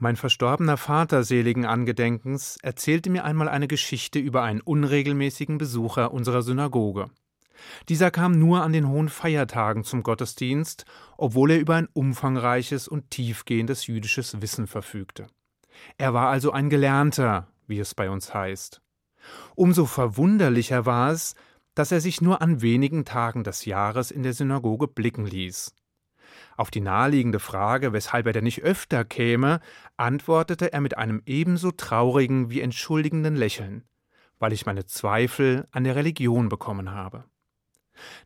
Mein 0.00 0.14
verstorbener 0.14 0.76
Vater 0.76 1.24
seligen 1.24 1.66
Angedenkens 1.66 2.56
erzählte 2.62 3.10
mir 3.10 3.24
einmal 3.24 3.48
eine 3.48 3.66
Geschichte 3.66 4.20
über 4.20 4.44
einen 4.44 4.60
unregelmäßigen 4.60 5.58
Besucher 5.58 6.12
unserer 6.12 6.42
Synagoge. 6.42 7.10
Dieser 7.88 8.12
kam 8.12 8.38
nur 8.38 8.62
an 8.62 8.72
den 8.72 8.88
hohen 8.88 9.08
Feiertagen 9.08 9.82
zum 9.82 10.04
Gottesdienst, 10.04 10.84
obwohl 11.16 11.50
er 11.50 11.58
über 11.58 11.74
ein 11.74 11.88
umfangreiches 11.92 12.86
und 12.86 13.10
tiefgehendes 13.10 13.88
jüdisches 13.88 14.40
Wissen 14.40 14.68
verfügte. 14.68 15.26
Er 15.96 16.14
war 16.14 16.28
also 16.28 16.52
ein 16.52 16.70
Gelernter, 16.70 17.48
wie 17.66 17.80
es 17.80 17.96
bei 17.96 18.08
uns 18.08 18.32
heißt. 18.32 18.80
Umso 19.56 19.84
verwunderlicher 19.84 20.86
war 20.86 21.10
es, 21.10 21.34
dass 21.74 21.90
er 21.90 22.00
sich 22.00 22.20
nur 22.20 22.40
an 22.40 22.62
wenigen 22.62 23.04
Tagen 23.04 23.42
des 23.42 23.64
Jahres 23.64 24.12
in 24.12 24.22
der 24.22 24.32
Synagoge 24.32 24.86
blicken 24.86 25.26
ließ. 25.26 25.74
Auf 26.58 26.72
die 26.72 26.80
naheliegende 26.80 27.38
Frage, 27.38 27.92
weshalb 27.92 28.26
er 28.26 28.32
denn 28.32 28.42
nicht 28.42 28.64
öfter 28.64 29.04
käme, 29.04 29.60
antwortete 29.96 30.72
er 30.72 30.80
mit 30.80 30.98
einem 30.98 31.22
ebenso 31.24 31.70
traurigen 31.70 32.50
wie 32.50 32.60
entschuldigenden 32.60 33.36
Lächeln, 33.36 33.84
weil 34.40 34.52
ich 34.52 34.66
meine 34.66 34.84
Zweifel 34.84 35.68
an 35.70 35.84
der 35.84 35.94
Religion 35.94 36.48
bekommen 36.48 36.90
habe. 36.90 37.22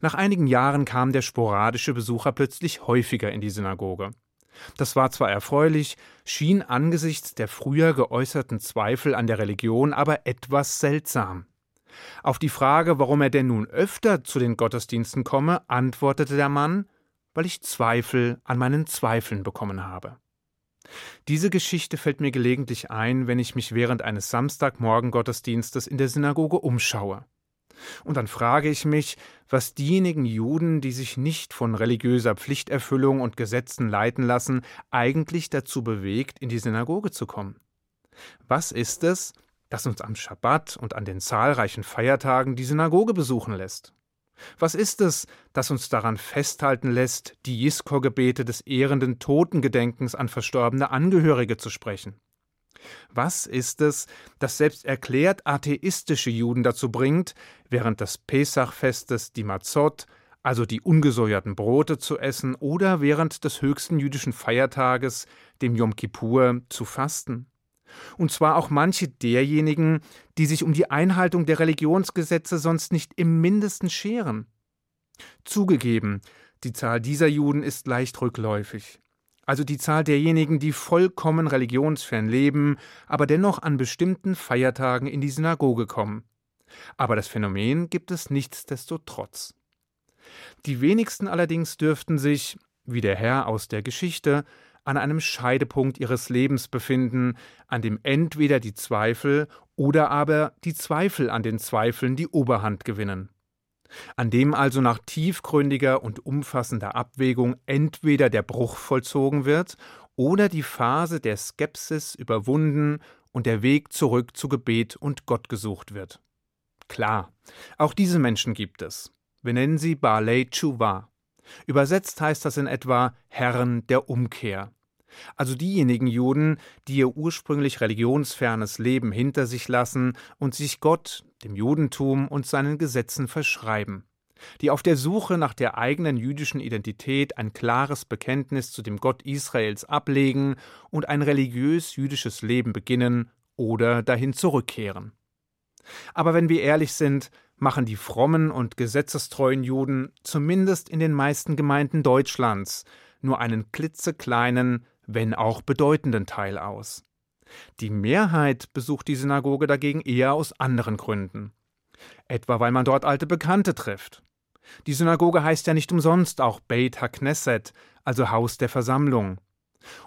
Nach 0.00 0.14
einigen 0.14 0.46
Jahren 0.46 0.86
kam 0.86 1.12
der 1.12 1.20
sporadische 1.20 1.92
Besucher 1.92 2.32
plötzlich 2.32 2.86
häufiger 2.86 3.30
in 3.30 3.42
die 3.42 3.50
Synagoge. 3.50 4.12
Das 4.78 4.96
war 4.96 5.10
zwar 5.10 5.30
erfreulich, 5.30 5.98
schien 6.24 6.62
angesichts 6.62 7.34
der 7.34 7.48
früher 7.48 7.92
geäußerten 7.92 8.60
Zweifel 8.60 9.14
an 9.14 9.26
der 9.26 9.40
Religion 9.40 9.92
aber 9.92 10.26
etwas 10.26 10.78
seltsam. 10.78 11.44
Auf 12.22 12.38
die 12.38 12.48
Frage, 12.48 12.98
warum 12.98 13.20
er 13.20 13.28
denn 13.28 13.48
nun 13.48 13.66
öfter 13.66 14.24
zu 14.24 14.38
den 14.38 14.56
Gottesdiensten 14.56 15.22
komme, 15.22 15.68
antwortete 15.68 16.36
der 16.36 16.48
Mann, 16.48 16.86
weil 17.34 17.46
ich 17.46 17.62
Zweifel 17.62 18.40
an 18.44 18.58
meinen 18.58 18.86
Zweifeln 18.86 19.42
bekommen 19.42 19.84
habe. 19.84 20.16
Diese 21.28 21.50
Geschichte 21.50 21.96
fällt 21.96 22.20
mir 22.20 22.30
gelegentlich 22.30 22.90
ein, 22.90 23.26
wenn 23.26 23.38
ich 23.38 23.54
mich 23.54 23.72
während 23.72 24.02
eines 24.02 24.30
Samstagmorgen-Gottesdienstes 24.30 25.86
in 25.86 25.98
der 25.98 26.08
Synagoge 26.08 26.58
umschaue. 26.58 27.24
Und 28.04 28.16
dann 28.16 28.26
frage 28.26 28.68
ich 28.68 28.84
mich, 28.84 29.16
was 29.48 29.74
diejenigen 29.74 30.24
Juden, 30.24 30.80
die 30.80 30.92
sich 30.92 31.16
nicht 31.16 31.54
von 31.54 31.74
religiöser 31.74 32.34
Pflichterfüllung 32.34 33.20
und 33.20 33.36
Gesetzen 33.36 33.88
leiten 33.88 34.24
lassen, 34.24 34.62
eigentlich 34.90 35.50
dazu 35.50 35.82
bewegt, 35.82 36.38
in 36.38 36.48
die 36.48 36.58
Synagoge 36.58 37.10
zu 37.10 37.26
kommen. 37.26 37.56
Was 38.46 38.72
ist 38.72 39.04
es, 39.04 39.32
das 39.68 39.86
uns 39.86 40.00
am 40.00 40.14
Schabbat 40.14 40.76
und 40.76 40.94
an 40.94 41.04
den 41.04 41.20
zahlreichen 41.20 41.82
Feiertagen 41.82 42.56
die 42.56 42.64
Synagoge 42.64 43.14
besuchen 43.14 43.54
lässt? 43.54 43.94
Was 44.58 44.74
ist 44.74 45.00
es, 45.00 45.26
das 45.52 45.70
uns 45.70 45.88
daran 45.88 46.16
festhalten 46.16 46.90
lässt, 46.90 47.34
die 47.46 47.60
Jiskor-Gebete 47.60 48.44
des 48.44 48.60
ehrenden 48.62 49.18
Totengedenkens 49.18 50.14
an 50.14 50.28
verstorbene 50.28 50.90
Angehörige 50.90 51.56
zu 51.56 51.70
sprechen? 51.70 52.14
Was 53.10 53.46
ist 53.46 53.80
es, 53.80 54.06
das 54.38 54.58
selbst 54.58 54.84
erklärt 54.84 55.46
atheistische 55.46 56.30
Juden 56.30 56.62
dazu 56.62 56.90
bringt, 56.90 57.34
während 57.68 58.00
des 58.00 58.18
Pesachfestes 58.18 59.32
die 59.32 59.44
Mazot, 59.44 60.06
also 60.42 60.66
die 60.66 60.80
ungesäuerten 60.80 61.54
Brote 61.54 61.98
zu 61.98 62.18
essen, 62.18 62.54
oder 62.56 63.00
während 63.00 63.44
des 63.44 63.62
höchsten 63.62 64.00
jüdischen 64.00 64.32
Feiertages, 64.32 65.26
dem 65.60 65.76
Yom 65.76 65.94
Kippur, 65.94 66.62
zu 66.68 66.84
fasten? 66.84 67.46
Und 68.16 68.30
zwar 68.30 68.56
auch 68.56 68.70
manche 68.70 69.08
derjenigen, 69.08 70.00
die 70.38 70.46
sich 70.46 70.62
um 70.62 70.72
die 70.72 70.90
Einhaltung 70.90 71.46
der 71.46 71.58
Religionsgesetze 71.58 72.58
sonst 72.58 72.92
nicht 72.92 73.12
im 73.16 73.40
mindesten 73.40 73.90
scheren. 73.90 74.46
Zugegeben, 75.44 76.20
die 76.64 76.72
Zahl 76.72 77.00
dieser 77.00 77.26
Juden 77.26 77.62
ist 77.62 77.86
leicht 77.86 78.20
rückläufig. 78.20 79.00
Also 79.44 79.64
die 79.64 79.78
Zahl 79.78 80.04
derjenigen, 80.04 80.60
die 80.60 80.72
vollkommen 80.72 81.48
religionsfern 81.48 82.28
leben, 82.28 82.76
aber 83.06 83.26
dennoch 83.26 83.60
an 83.60 83.76
bestimmten 83.76 84.36
Feiertagen 84.36 85.08
in 85.08 85.20
die 85.20 85.30
Synagoge 85.30 85.86
kommen. 85.86 86.24
Aber 86.96 87.16
das 87.16 87.28
Phänomen 87.28 87.90
gibt 87.90 88.10
es 88.10 88.30
nichtsdestotrotz. 88.30 89.54
Die 90.64 90.80
wenigsten 90.80 91.26
allerdings 91.26 91.76
dürften 91.76 92.18
sich, 92.18 92.56
wie 92.84 93.00
der 93.00 93.16
Herr 93.16 93.48
aus 93.48 93.68
der 93.68 93.82
Geschichte, 93.82 94.44
an 94.84 94.96
einem 94.96 95.20
Scheidepunkt 95.20 95.98
ihres 95.98 96.28
Lebens 96.28 96.68
befinden, 96.68 97.36
an 97.66 97.82
dem 97.82 97.98
entweder 98.02 98.60
die 98.60 98.74
Zweifel 98.74 99.48
oder 99.76 100.10
aber 100.10 100.54
die 100.64 100.74
Zweifel 100.74 101.30
an 101.30 101.42
den 101.42 101.58
Zweifeln 101.58 102.16
die 102.16 102.28
Oberhand 102.28 102.84
gewinnen. 102.84 103.30
An 104.16 104.30
dem 104.30 104.54
also 104.54 104.80
nach 104.80 104.98
tiefgründiger 105.04 106.02
und 106.02 106.24
umfassender 106.24 106.94
Abwägung 106.96 107.56
entweder 107.66 108.30
der 108.30 108.42
Bruch 108.42 108.76
vollzogen 108.76 109.44
wird 109.44 109.76
oder 110.16 110.48
die 110.48 110.62
Phase 110.62 111.20
der 111.20 111.36
Skepsis 111.36 112.14
überwunden 112.14 113.00
und 113.32 113.46
der 113.46 113.62
Weg 113.62 113.92
zurück 113.92 114.36
zu 114.36 114.48
Gebet 114.48 114.96
und 114.96 115.26
Gott 115.26 115.48
gesucht 115.48 115.94
wird. 115.94 116.20
Klar, 116.88 117.32
auch 117.78 117.94
diese 117.94 118.18
Menschen 118.18 118.54
gibt 118.54 118.82
es. 118.82 119.12
Wir 119.42 119.54
nennen 119.54 119.78
sie 119.78 119.94
Balei 119.94 120.44
Tshuva. 120.44 121.11
Übersetzt 121.66 122.20
heißt 122.20 122.44
das 122.44 122.56
in 122.56 122.66
etwa 122.66 123.14
Herren 123.28 123.86
der 123.86 124.08
Umkehr. 124.08 124.72
Also 125.36 125.54
diejenigen 125.54 126.06
Juden, 126.06 126.58
die 126.88 126.96
ihr 126.96 127.16
ursprünglich 127.16 127.80
religionsfernes 127.80 128.78
Leben 128.78 129.12
hinter 129.12 129.46
sich 129.46 129.68
lassen 129.68 130.16
und 130.38 130.54
sich 130.54 130.80
Gott, 130.80 131.24
dem 131.44 131.54
Judentum 131.54 132.28
und 132.28 132.46
seinen 132.46 132.78
Gesetzen 132.78 133.28
verschreiben, 133.28 134.04
die 134.60 134.70
auf 134.70 134.82
der 134.82 134.96
Suche 134.96 135.38
nach 135.38 135.54
der 135.54 135.78
eigenen 135.78 136.16
jüdischen 136.16 136.60
Identität 136.60 137.38
ein 137.38 137.52
klares 137.52 138.04
Bekenntnis 138.04 138.72
zu 138.72 138.82
dem 138.82 138.98
Gott 138.98 139.22
Israels 139.22 139.84
ablegen 139.84 140.56
und 140.90 141.08
ein 141.08 141.22
religiös 141.22 141.96
jüdisches 141.96 142.42
Leben 142.42 142.72
beginnen 142.72 143.30
oder 143.56 144.02
dahin 144.02 144.32
zurückkehren. 144.32 145.12
Aber 146.14 146.32
wenn 146.32 146.48
wir 146.48 146.62
ehrlich 146.62 146.92
sind, 146.92 147.30
machen 147.62 147.86
die 147.86 147.96
frommen 147.96 148.50
und 148.50 148.76
gesetzestreuen 148.76 149.62
Juden, 149.62 150.12
zumindest 150.24 150.88
in 150.88 150.98
den 150.98 151.12
meisten 151.12 151.54
Gemeinden 151.54 152.02
Deutschlands, 152.02 152.84
nur 153.20 153.38
einen 153.38 153.70
klitzekleinen, 153.70 154.84
wenn 155.06 155.32
auch 155.32 155.62
bedeutenden 155.62 156.26
Teil 156.26 156.58
aus. 156.58 157.04
Die 157.78 157.90
Mehrheit 157.90 158.72
besucht 158.72 159.06
die 159.06 159.14
Synagoge 159.14 159.68
dagegen 159.68 160.00
eher 160.00 160.32
aus 160.32 160.52
anderen 160.58 160.96
Gründen. 160.96 161.52
Etwa 162.26 162.58
weil 162.58 162.72
man 162.72 162.84
dort 162.84 163.04
alte 163.04 163.26
Bekannte 163.26 163.74
trifft. 163.76 164.24
Die 164.88 164.94
Synagoge 164.94 165.44
heißt 165.44 165.66
ja 165.68 165.74
nicht 165.74 165.92
umsonst 165.92 166.40
auch 166.40 166.58
Beit 166.58 167.00
HaKnesset, 167.00 167.72
also 168.04 168.30
Haus 168.30 168.58
der 168.58 168.68
Versammlung. 168.68 169.40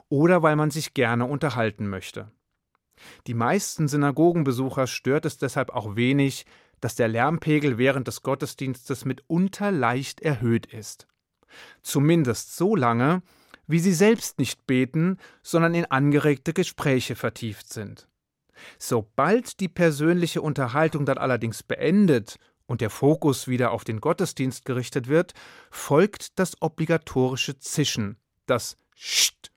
Oder 0.09 0.43
weil 0.43 0.57
man 0.57 0.72
sich 0.72 0.93
gerne 0.93 1.25
unterhalten 1.25 1.87
möchte. 1.87 2.31
Die 3.27 3.33
meisten 3.33 3.87
Synagogenbesucher 3.87 4.87
stört 4.87 5.25
es 5.25 5.37
deshalb 5.37 5.69
auch 5.69 5.95
wenig, 5.95 6.45
dass 6.85 6.94
der 6.94 7.07
Lärmpegel 7.07 7.79
während 7.79 8.07
des 8.07 8.22
Gottesdienstes 8.22 9.06
mitunter 9.06 9.72
leicht 9.72 10.22
erhöht 10.22 10.68
ist. 10.68 11.07
Zumindest 11.81 12.56
so 12.56 12.75
lange, 12.75 13.23
wie 13.66 13.79
sie 13.79 13.91
selbst 13.91 14.38
nicht 14.38 14.68
beten, 14.68 15.18
sondern 15.41 15.73
in 15.73 15.85
angeregte 15.85 16.53
Gespräche 16.53 17.16
vertieft 17.16 17.73
sind. 17.73 18.07
Sobald 18.78 19.62
die 19.62 19.68
persönliche 19.68 20.44
Unterhaltung 20.44 21.07
dann 21.07 21.18
allerdings 21.18 21.63
beendet 21.63 22.38
und 22.68 22.81
der 22.81 22.91
Fokus 22.91 23.47
wieder 23.47 23.72
auf 23.72 23.84
den 23.84 24.00
Gottesdienst 24.00 24.63
gerichtet 24.63 25.07
wird, 25.07 25.34
folgt 25.72 26.38
das 26.38 26.62
obligatorische 26.62 27.57
Zischen, 27.57 28.17
das 28.46 28.78
Scht, 28.96 29.52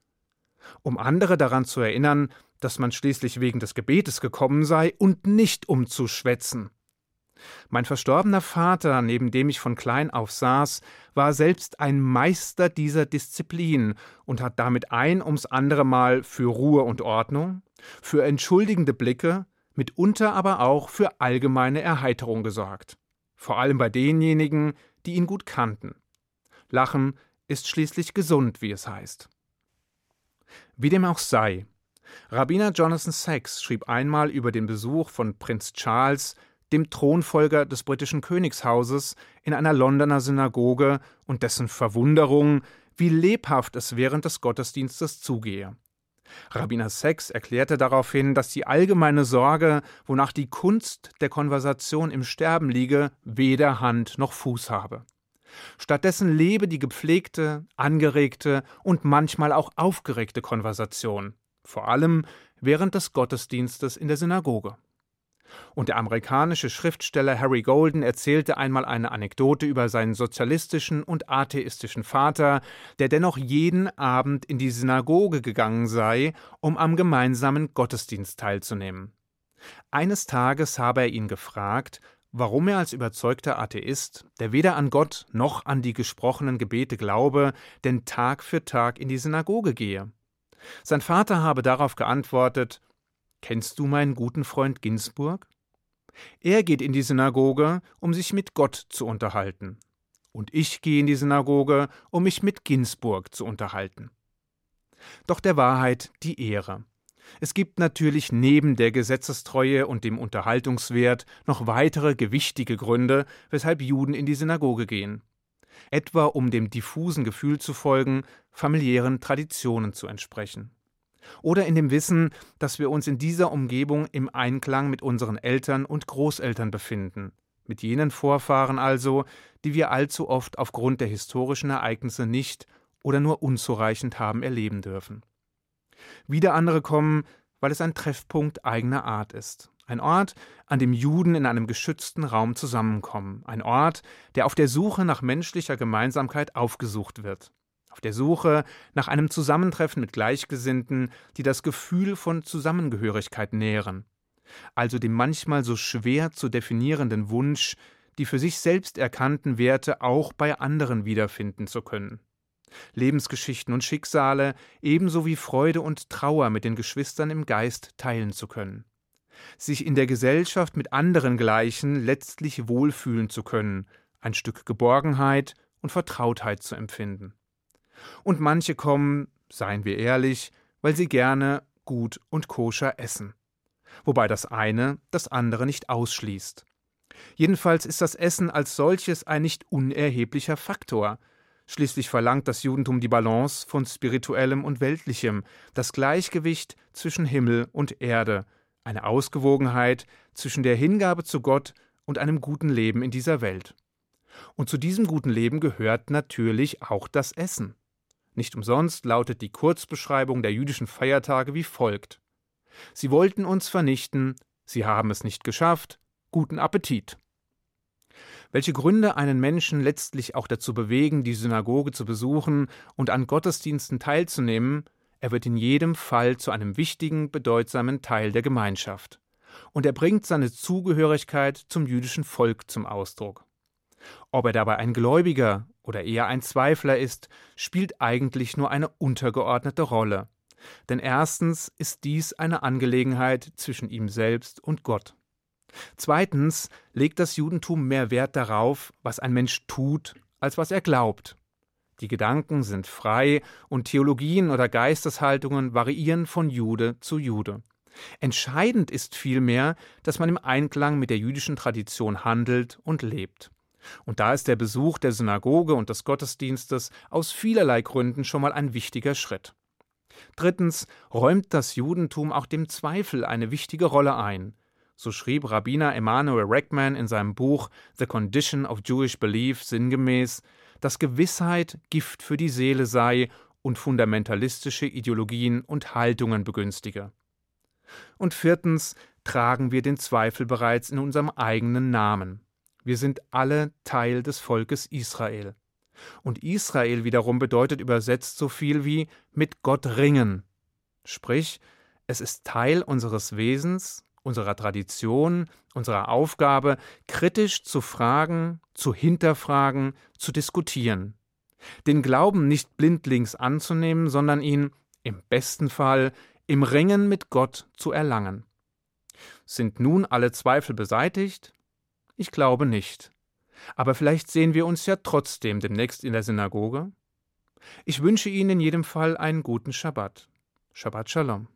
um 0.80 0.96
andere 0.96 1.36
daran 1.36 1.66
zu 1.66 1.82
erinnern, 1.82 2.32
dass 2.60 2.78
man 2.78 2.90
schließlich 2.90 3.38
wegen 3.38 3.60
des 3.60 3.74
Gebetes 3.74 4.22
gekommen 4.22 4.64
sei 4.64 4.94
und 4.96 5.26
nicht 5.26 5.68
um 5.68 5.86
zu 5.86 6.08
schwätzen. 6.08 6.70
Mein 7.68 7.84
verstorbener 7.84 8.40
Vater, 8.40 9.02
neben 9.02 9.30
dem 9.30 9.48
ich 9.48 9.60
von 9.60 9.74
klein 9.74 10.10
auf 10.10 10.30
saß, 10.30 10.80
war 11.14 11.32
selbst 11.32 11.80
ein 11.80 12.00
Meister 12.00 12.68
dieser 12.68 13.06
Disziplin 13.06 13.94
und 14.24 14.40
hat 14.40 14.58
damit 14.58 14.92
ein 14.92 15.22
ums 15.22 15.46
andere 15.46 15.84
Mal 15.84 16.22
für 16.22 16.50
Ruhe 16.50 16.82
und 16.82 17.00
Ordnung, 17.00 17.62
für 18.02 18.24
entschuldigende 18.24 18.94
Blicke, 18.94 19.46
mitunter 19.74 20.32
aber 20.34 20.60
auch 20.60 20.88
für 20.88 21.20
allgemeine 21.20 21.80
Erheiterung 21.82 22.42
gesorgt. 22.42 22.98
Vor 23.36 23.58
allem 23.58 23.78
bei 23.78 23.88
denjenigen, 23.88 24.74
die 25.06 25.14
ihn 25.14 25.26
gut 25.26 25.46
kannten. 25.46 25.94
Lachen 26.70 27.16
ist 27.46 27.68
schließlich 27.68 28.14
gesund, 28.14 28.60
wie 28.60 28.72
es 28.72 28.88
heißt. 28.88 29.28
Wie 30.76 30.90
dem 30.90 31.04
auch 31.04 31.18
sei, 31.18 31.66
Rabbiner 32.30 32.72
Jonathan 32.72 33.12
Sachs 33.12 33.62
schrieb 33.62 33.88
einmal 33.88 34.30
über 34.30 34.52
den 34.52 34.66
Besuch 34.66 35.10
von 35.10 35.38
Prinz 35.38 35.72
Charles 35.72 36.34
dem 36.72 36.90
Thronfolger 36.90 37.66
des 37.66 37.82
britischen 37.82 38.20
Königshauses, 38.20 39.16
in 39.42 39.54
einer 39.54 39.72
Londoner 39.72 40.20
Synagoge 40.20 41.00
und 41.26 41.42
dessen 41.42 41.68
Verwunderung, 41.68 42.62
wie 42.96 43.08
lebhaft 43.08 43.76
es 43.76 43.96
während 43.96 44.24
des 44.24 44.40
Gottesdienstes 44.40 45.20
zugehe. 45.20 45.76
Rabbiner 46.50 46.90
Sachs 46.90 47.30
erklärte 47.30 47.78
daraufhin, 47.78 48.34
dass 48.34 48.50
die 48.50 48.66
allgemeine 48.66 49.24
Sorge, 49.24 49.82
wonach 50.06 50.32
die 50.32 50.48
Kunst 50.48 51.10
der 51.20 51.28
Konversation 51.28 52.10
im 52.10 52.22
Sterben 52.22 52.70
liege, 52.70 53.10
weder 53.24 53.80
Hand 53.80 54.18
noch 54.18 54.32
Fuß 54.32 54.70
habe. 54.70 55.04
Stattdessen 55.78 56.36
lebe 56.36 56.68
die 56.68 56.78
gepflegte, 56.78 57.64
angeregte 57.76 58.62
und 58.82 59.04
manchmal 59.04 59.52
auch 59.52 59.70
aufgeregte 59.76 60.42
Konversation, 60.42 61.34
vor 61.64 61.88
allem 61.88 62.24
während 62.60 62.94
des 62.94 63.12
Gottesdienstes 63.12 63.96
in 63.96 64.08
der 64.08 64.16
Synagoge. 64.16 64.76
Und 65.74 65.88
der 65.88 65.96
amerikanische 65.96 66.70
Schriftsteller 66.70 67.38
Harry 67.38 67.62
Golden 67.62 68.02
erzählte 68.02 68.56
einmal 68.56 68.84
eine 68.84 69.12
Anekdote 69.12 69.66
über 69.66 69.88
seinen 69.88 70.14
sozialistischen 70.14 71.02
und 71.02 71.28
atheistischen 71.28 72.04
Vater, 72.04 72.60
der 72.98 73.08
dennoch 73.08 73.36
jeden 73.36 73.88
Abend 73.98 74.44
in 74.44 74.58
die 74.58 74.70
Synagoge 74.70 75.42
gegangen 75.42 75.86
sei, 75.86 76.32
um 76.60 76.76
am 76.76 76.96
gemeinsamen 76.96 77.74
Gottesdienst 77.74 78.38
teilzunehmen. 78.38 79.12
Eines 79.90 80.26
Tages 80.26 80.78
habe 80.78 81.02
er 81.02 81.08
ihn 81.08 81.28
gefragt, 81.28 82.00
warum 82.32 82.68
er 82.68 82.78
als 82.78 82.92
überzeugter 82.92 83.58
Atheist, 83.58 84.26
der 84.38 84.52
weder 84.52 84.76
an 84.76 84.90
Gott 84.90 85.26
noch 85.32 85.64
an 85.66 85.82
die 85.82 85.92
gesprochenen 85.92 86.58
Gebete 86.58 86.96
glaube, 86.96 87.52
denn 87.84 88.04
Tag 88.04 88.42
für 88.42 88.64
Tag 88.64 88.98
in 88.98 89.08
die 89.08 89.18
Synagoge 89.18 89.74
gehe. 89.74 90.10
Sein 90.82 91.00
Vater 91.00 91.42
habe 91.42 91.62
darauf 91.62 91.96
geantwortet 91.96 92.80
Kennst 93.40 93.78
du 93.78 93.86
meinen 93.86 94.14
guten 94.14 94.44
Freund 94.44 94.82
Ginsburg? 94.82 95.46
Er 96.40 96.62
geht 96.62 96.82
in 96.82 96.92
die 96.92 97.02
Synagoge, 97.02 97.80
um 98.00 98.12
sich 98.12 98.32
mit 98.32 98.54
Gott 98.54 98.86
zu 98.88 99.06
unterhalten. 99.06 99.78
Und 100.32 100.52
ich 100.52 100.82
gehe 100.82 101.00
in 101.00 101.06
die 101.06 101.14
Synagoge, 101.14 101.88
um 102.10 102.24
mich 102.24 102.42
mit 102.42 102.64
Ginsburg 102.64 103.34
zu 103.34 103.44
unterhalten. 103.44 104.10
Doch 105.26 105.40
der 105.40 105.56
Wahrheit 105.56 106.10
die 106.22 106.40
Ehre. 106.40 106.84
Es 107.40 107.54
gibt 107.54 107.78
natürlich 107.78 108.32
neben 108.32 108.76
der 108.76 108.90
Gesetzestreue 108.90 109.86
und 109.86 110.04
dem 110.04 110.18
Unterhaltungswert 110.18 111.26
noch 111.46 111.66
weitere 111.66 112.14
gewichtige 112.14 112.76
Gründe, 112.76 113.26
weshalb 113.50 113.82
Juden 113.82 114.14
in 114.14 114.26
die 114.26 114.34
Synagoge 114.34 114.86
gehen. 114.86 115.22
Etwa 115.90 116.24
um 116.24 116.50
dem 116.50 116.70
diffusen 116.70 117.24
Gefühl 117.24 117.58
zu 117.58 117.74
folgen, 117.74 118.22
familiären 118.50 119.20
Traditionen 119.20 119.92
zu 119.92 120.06
entsprechen. 120.06 120.70
Oder 121.42 121.66
in 121.66 121.74
dem 121.74 121.90
Wissen, 121.90 122.30
dass 122.58 122.78
wir 122.78 122.90
uns 122.90 123.06
in 123.06 123.18
dieser 123.18 123.52
Umgebung 123.52 124.06
im 124.12 124.28
Einklang 124.32 124.90
mit 124.90 125.02
unseren 125.02 125.38
Eltern 125.38 125.84
und 125.84 126.06
Großeltern 126.06 126.70
befinden, 126.70 127.32
mit 127.66 127.82
jenen 127.82 128.10
Vorfahren 128.10 128.78
also, 128.78 129.24
die 129.64 129.74
wir 129.74 129.90
allzu 129.90 130.28
oft 130.28 130.58
aufgrund 130.58 131.00
der 131.00 131.08
historischen 131.08 131.70
Ereignisse 131.70 132.26
nicht 132.26 132.66
oder 133.02 133.20
nur 133.20 133.42
unzureichend 133.42 134.18
haben 134.18 134.42
erleben 134.42 134.82
dürfen. 134.82 135.22
Wieder 136.26 136.54
andere 136.54 136.82
kommen, 136.82 137.24
weil 137.60 137.72
es 137.72 137.80
ein 137.80 137.94
Treffpunkt 137.94 138.64
eigener 138.64 139.04
Art 139.04 139.32
ist. 139.32 139.70
Ein 139.86 140.00
Ort, 140.00 140.34
an 140.66 140.78
dem 140.78 140.92
Juden 140.92 141.34
in 141.34 141.46
einem 141.46 141.66
geschützten 141.66 142.24
Raum 142.24 142.54
zusammenkommen. 142.54 143.42
Ein 143.46 143.62
Ort, 143.62 144.02
der 144.34 144.44
auf 144.44 144.54
der 144.54 144.68
Suche 144.68 145.04
nach 145.04 145.22
menschlicher 145.22 145.78
Gemeinsamkeit 145.78 146.54
aufgesucht 146.56 147.22
wird. 147.22 147.52
Auf 147.98 148.02
der 148.02 148.12
Suche 148.12 148.62
nach 148.94 149.08
einem 149.08 149.28
Zusammentreffen 149.28 150.00
mit 150.00 150.12
Gleichgesinnten, 150.12 151.10
die 151.36 151.42
das 151.42 151.64
Gefühl 151.64 152.14
von 152.14 152.44
Zusammengehörigkeit 152.44 153.52
nähren. 153.52 154.04
Also 154.76 155.00
dem 155.00 155.12
manchmal 155.12 155.64
so 155.64 155.74
schwer 155.74 156.30
zu 156.30 156.48
definierenden 156.48 157.28
Wunsch, 157.28 157.74
die 158.16 158.24
für 158.24 158.38
sich 158.38 158.60
selbst 158.60 158.98
erkannten 158.98 159.58
Werte 159.58 160.00
auch 160.00 160.32
bei 160.32 160.60
anderen 160.60 161.06
wiederfinden 161.06 161.66
zu 161.66 161.82
können. 161.82 162.20
Lebensgeschichten 162.94 163.74
und 163.74 163.82
Schicksale, 163.82 164.54
ebenso 164.80 165.26
wie 165.26 165.34
Freude 165.34 165.80
und 165.80 166.08
Trauer 166.08 166.50
mit 166.50 166.62
den 166.62 166.76
Geschwistern 166.76 167.30
im 167.30 167.46
Geist 167.46 167.94
teilen 167.96 168.30
zu 168.30 168.46
können. 168.46 168.84
Sich 169.56 169.84
in 169.84 169.96
der 169.96 170.06
Gesellschaft 170.06 170.76
mit 170.76 170.92
anderen 170.92 171.36
Gleichen 171.36 172.04
letztlich 172.04 172.68
wohlfühlen 172.68 173.28
zu 173.28 173.42
können, 173.42 173.88
ein 174.20 174.34
Stück 174.34 174.66
Geborgenheit 174.66 175.54
und 175.80 175.90
Vertrautheit 175.90 176.62
zu 176.62 176.76
empfinden. 176.76 177.34
Und 178.22 178.40
manche 178.40 178.74
kommen, 178.74 179.28
seien 179.50 179.84
wir 179.84 179.98
ehrlich, 179.98 180.52
weil 180.82 180.94
sie 180.94 181.08
gerne 181.08 181.62
gut 181.84 182.20
und 182.30 182.48
koscher 182.48 182.98
essen. 182.98 183.34
Wobei 184.04 184.28
das 184.28 184.46
eine 184.46 184.98
das 185.10 185.28
andere 185.28 185.66
nicht 185.66 185.88
ausschließt. 185.88 186.64
Jedenfalls 187.34 187.86
ist 187.86 188.00
das 188.00 188.14
Essen 188.14 188.50
als 188.50 188.76
solches 188.76 189.24
ein 189.24 189.42
nicht 189.42 189.64
unerheblicher 189.70 190.56
Faktor, 190.56 191.18
Schließlich 191.70 192.08
verlangt 192.08 192.48
das 192.48 192.62
Judentum 192.62 192.98
die 192.98 193.08
Balance 193.08 193.66
von 193.68 193.84
spirituellem 193.84 194.64
und 194.64 194.80
weltlichem, 194.80 195.44
das 195.74 195.92
Gleichgewicht 195.92 196.76
zwischen 196.94 197.26
Himmel 197.26 197.68
und 197.72 198.00
Erde, 198.00 198.46
eine 198.84 199.04
Ausgewogenheit 199.04 200.06
zwischen 200.32 200.62
der 200.62 200.76
Hingabe 200.76 201.24
zu 201.24 201.42
Gott 201.42 201.74
und 202.06 202.16
einem 202.16 202.40
guten 202.40 202.70
Leben 202.70 203.02
in 203.02 203.10
dieser 203.10 203.42
Welt. 203.42 203.74
Und 204.56 204.70
zu 204.70 204.78
diesem 204.78 205.06
guten 205.06 205.28
Leben 205.28 205.60
gehört 205.60 206.08
natürlich 206.08 206.80
auch 206.80 207.06
das 207.06 207.32
Essen. 207.32 207.74
Nicht 208.38 208.54
umsonst 208.54 209.04
lautet 209.04 209.40
die 209.40 209.50
Kurzbeschreibung 209.50 210.42
der 210.42 210.52
jüdischen 210.52 210.86
Feiertage 210.86 211.54
wie 211.54 211.64
folgt 211.64 212.20
Sie 212.94 213.10
wollten 213.10 213.44
uns 213.44 213.68
vernichten, 213.68 214.36
sie 214.64 214.86
haben 214.86 215.10
es 215.10 215.24
nicht 215.24 215.42
geschafft, 215.42 215.98
guten 216.30 216.60
Appetit 216.60 217.18
welche 218.52 218.72
Gründe 218.72 219.16
einen 219.16 219.40
Menschen 219.40 219.80
letztlich 219.80 220.34
auch 220.36 220.46
dazu 220.46 220.72
bewegen, 220.72 221.24
die 221.24 221.34
Synagoge 221.34 221.90
zu 221.90 222.04
besuchen 222.04 222.68
und 222.94 223.10
an 223.10 223.26
Gottesdiensten 223.26 223.98
teilzunehmen, 223.98 224.84
er 225.20 225.32
wird 225.32 225.44
in 225.44 225.56
jedem 225.56 225.94
Fall 225.96 226.36
zu 226.36 226.52
einem 226.52 226.76
wichtigen, 226.76 227.30
bedeutsamen 227.30 228.00
Teil 228.02 228.32
der 228.32 228.42
Gemeinschaft. 228.42 229.20
Und 229.72 229.84
er 229.84 229.92
bringt 229.92 230.24
seine 230.24 230.50
Zugehörigkeit 230.50 231.58
zum 231.58 231.86
jüdischen 231.86 232.24
Volk 232.24 232.70
zum 232.70 232.86
Ausdruck. 232.86 233.47
Ob 234.30 234.46
er 234.46 234.52
dabei 234.52 234.76
ein 234.76 234.92
Gläubiger 234.92 235.66
oder 235.82 236.04
eher 236.04 236.26
ein 236.26 236.42
Zweifler 236.42 236.98
ist, 236.98 237.28
spielt 237.56 238.00
eigentlich 238.00 238.56
nur 238.56 238.70
eine 238.70 238.88
untergeordnete 238.88 239.82
Rolle. 239.82 240.28
Denn 240.88 240.98
erstens 240.98 241.72
ist 241.78 242.04
dies 242.04 242.32
eine 242.32 242.62
Angelegenheit 242.62 243.52
zwischen 243.56 243.88
ihm 243.90 244.08
selbst 244.08 244.62
und 244.62 244.82
Gott. 244.82 245.14
Zweitens 245.96 246.68
legt 246.92 247.18
das 247.18 247.36
Judentum 247.36 247.86
mehr 247.86 248.10
Wert 248.10 248.36
darauf, 248.36 248.92
was 249.02 249.18
ein 249.18 249.32
Mensch 249.32 249.66
tut, 249.66 250.14
als 250.40 250.58
was 250.58 250.70
er 250.70 250.80
glaubt. 250.80 251.36
Die 252.00 252.08
Gedanken 252.08 252.62
sind 252.62 252.86
frei 252.86 253.42
und 253.68 253.84
Theologien 253.88 254.50
oder 254.50 254.68
Geisteshaltungen 254.68 255.74
variieren 255.74 256.26
von 256.26 256.48
Jude 256.48 256.98
zu 257.00 257.18
Jude. 257.18 257.62
Entscheidend 258.20 258.90
ist 258.90 259.16
vielmehr, 259.16 259.74
dass 260.04 260.20
man 260.20 260.28
im 260.28 260.38
Einklang 260.38 260.98
mit 260.98 261.10
der 261.10 261.18
jüdischen 261.18 261.56
Tradition 261.56 262.24
handelt 262.24 262.78
und 262.84 263.02
lebt. 263.02 263.50
Und 264.04 264.20
da 264.20 264.32
ist 264.32 264.48
der 264.48 264.56
Besuch 264.56 264.98
der 264.98 265.12
Synagoge 265.12 265.74
und 265.74 265.90
des 265.90 266.04
Gottesdienstes 266.04 266.90
aus 267.10 267.32
vielerlei 267.32 267.82
Gründen 267.82 268.24
schon 268.24 268.42
mal 268.42 268.52
ein 268.52 268.74
wichtiger 268.74 269.14
Schritt. 269.14 269.54
Drittens 270.36 270.86
räumt 271.12 271.54
das 271.54 271.76
Judentum 271.76 272.32
auch 272.32 272.46
dem 272.46 272.68
Zweifel 272.68 273.24
eine 273.24 273.50
wichtige 273.50 273.86
Rolle 273.86 274.16
ein. 274.16 274.54
So 274.96 275.12
schrieb 275.12 275.48
Rabbiner 275.48 275.94
Emanuel 275.94 276.44
Reckman 276.44 276.96
in 276.96 277.06
seinem 277.06 277.34
Buch 277.34 277.70
The 277.94 278.06
Condition 278.06 278.66
of 278.66 278.80
Jewish 278.84 279.18
Belief 279.18 279.62
sinngemäß, 279.62 280.42
dass 280.80 280.98
Gewissheit 280.98 281.78
Gift 281.90 282.22
für 282.22 282.36
die 282.36 282.48
Seele 282.48 282.86
sei 282.86 283.28
und 283.62 283.78
fundamentalistische 283.78 284.86
Ideologien 284.86 285.60
und 285.60 285.94
Haltungen 285.94 286.42
begünstige. 286.42 287.12
Und 288.16 288.34
viertens 288.34 288.94
tragen 289.24 289.70
wir 289.70 289.82
den 289.82 289.98
Zweifel 289.98 290.46
bereits 290.46 290.90
in 290.90 290.98
unserem 290.98 291.30
eigenen 291.30 291.90
Namen. 291.90 292.40
Wir 292.88 292.96
sind 292.96 293.20
alle 293.30 293.74
Teil 293.84 294.22
des 294.22 294.38
Volkes 294.38 294.86
Israel. 294.86 295.54
Und 296.22 296.42
Israel 296.42 297.04
wiederum 297.04 297.38
bedeutet 297.38 297.82
übersetzt 297.82 298.38
so 298.38 298.48
viel 298.48 298.86
wie 298.86 299.08
mit 299.30 299.60
Gott 299.60 299.98
ringen. 299.98 300.42
Sprich, 301.04 301.60
es 302.06 302.22
ist 302.22 302.44
Teil 302.44 302.80
unseres 302.80 303.36
Wesens, 303.36 304.06
unserer 304.22 304.56
Tradition, 304.56 305.50
unserer 305.74 306.08
Aufgabe, 306.08 306.78
kritisch 307.06 307.62
zu 307.62 307.82
fragen, 307.82 308.62
zu 308.72 308.94
hinterfragen, 308.94 309.92
zu 310.16 310.32
diskutieren. 310.32 311.12
Den 311.86 312.00
Glauben 312.00 312.48
nicht 312.48 312.78
blindlings 312.78 313.34
anzunehmen, 313.34 314.08
sondern 314.08 314.40
ihn, 314.40 314.70
im 315.02 315.22
besten 315.28 315.68
Fall, 315.68 316.12
im 316.46 316.62
Ringen 316.62 317.06
mit 317.06 317.28
Gott 317.28 317.68
zu 317.76 317.92
erlangen. 317.92 318.46
Sind 319.44 319.78
nun 319.78 320.06
alle 320.06 320.32
Zweifel 320.32 320.74
beseitigt? 320.74 321.52
Ich 322.20 322.32
glaube 322.32 322.66
nicht. 322.66 323.12
Aber 323.76 323.94
vielleicht 323.94 324.28
sehen 324.30 324.52
wir 324.52 324.66
uns 324.66 324.86
ja 324.86 324.96
trotzdem 324.96 325.60
demnächst 325.60 326.04
in 326.04 326.12
der 326.12 326.24
Synagoge. 326.24 326.90
Ich 327.84 328.02
wünsche 328.02 328.28
Ihnen 328.28 328.50
in 328.50 328.60
jedem 328.60 328.84
Fall 328.84 329.16
einen 329.16 329.42
guten 329.42 329.72
Schabbat. 329.72 330.28
Shabbat 330.72 331.10
Shalom. 331.10 331.48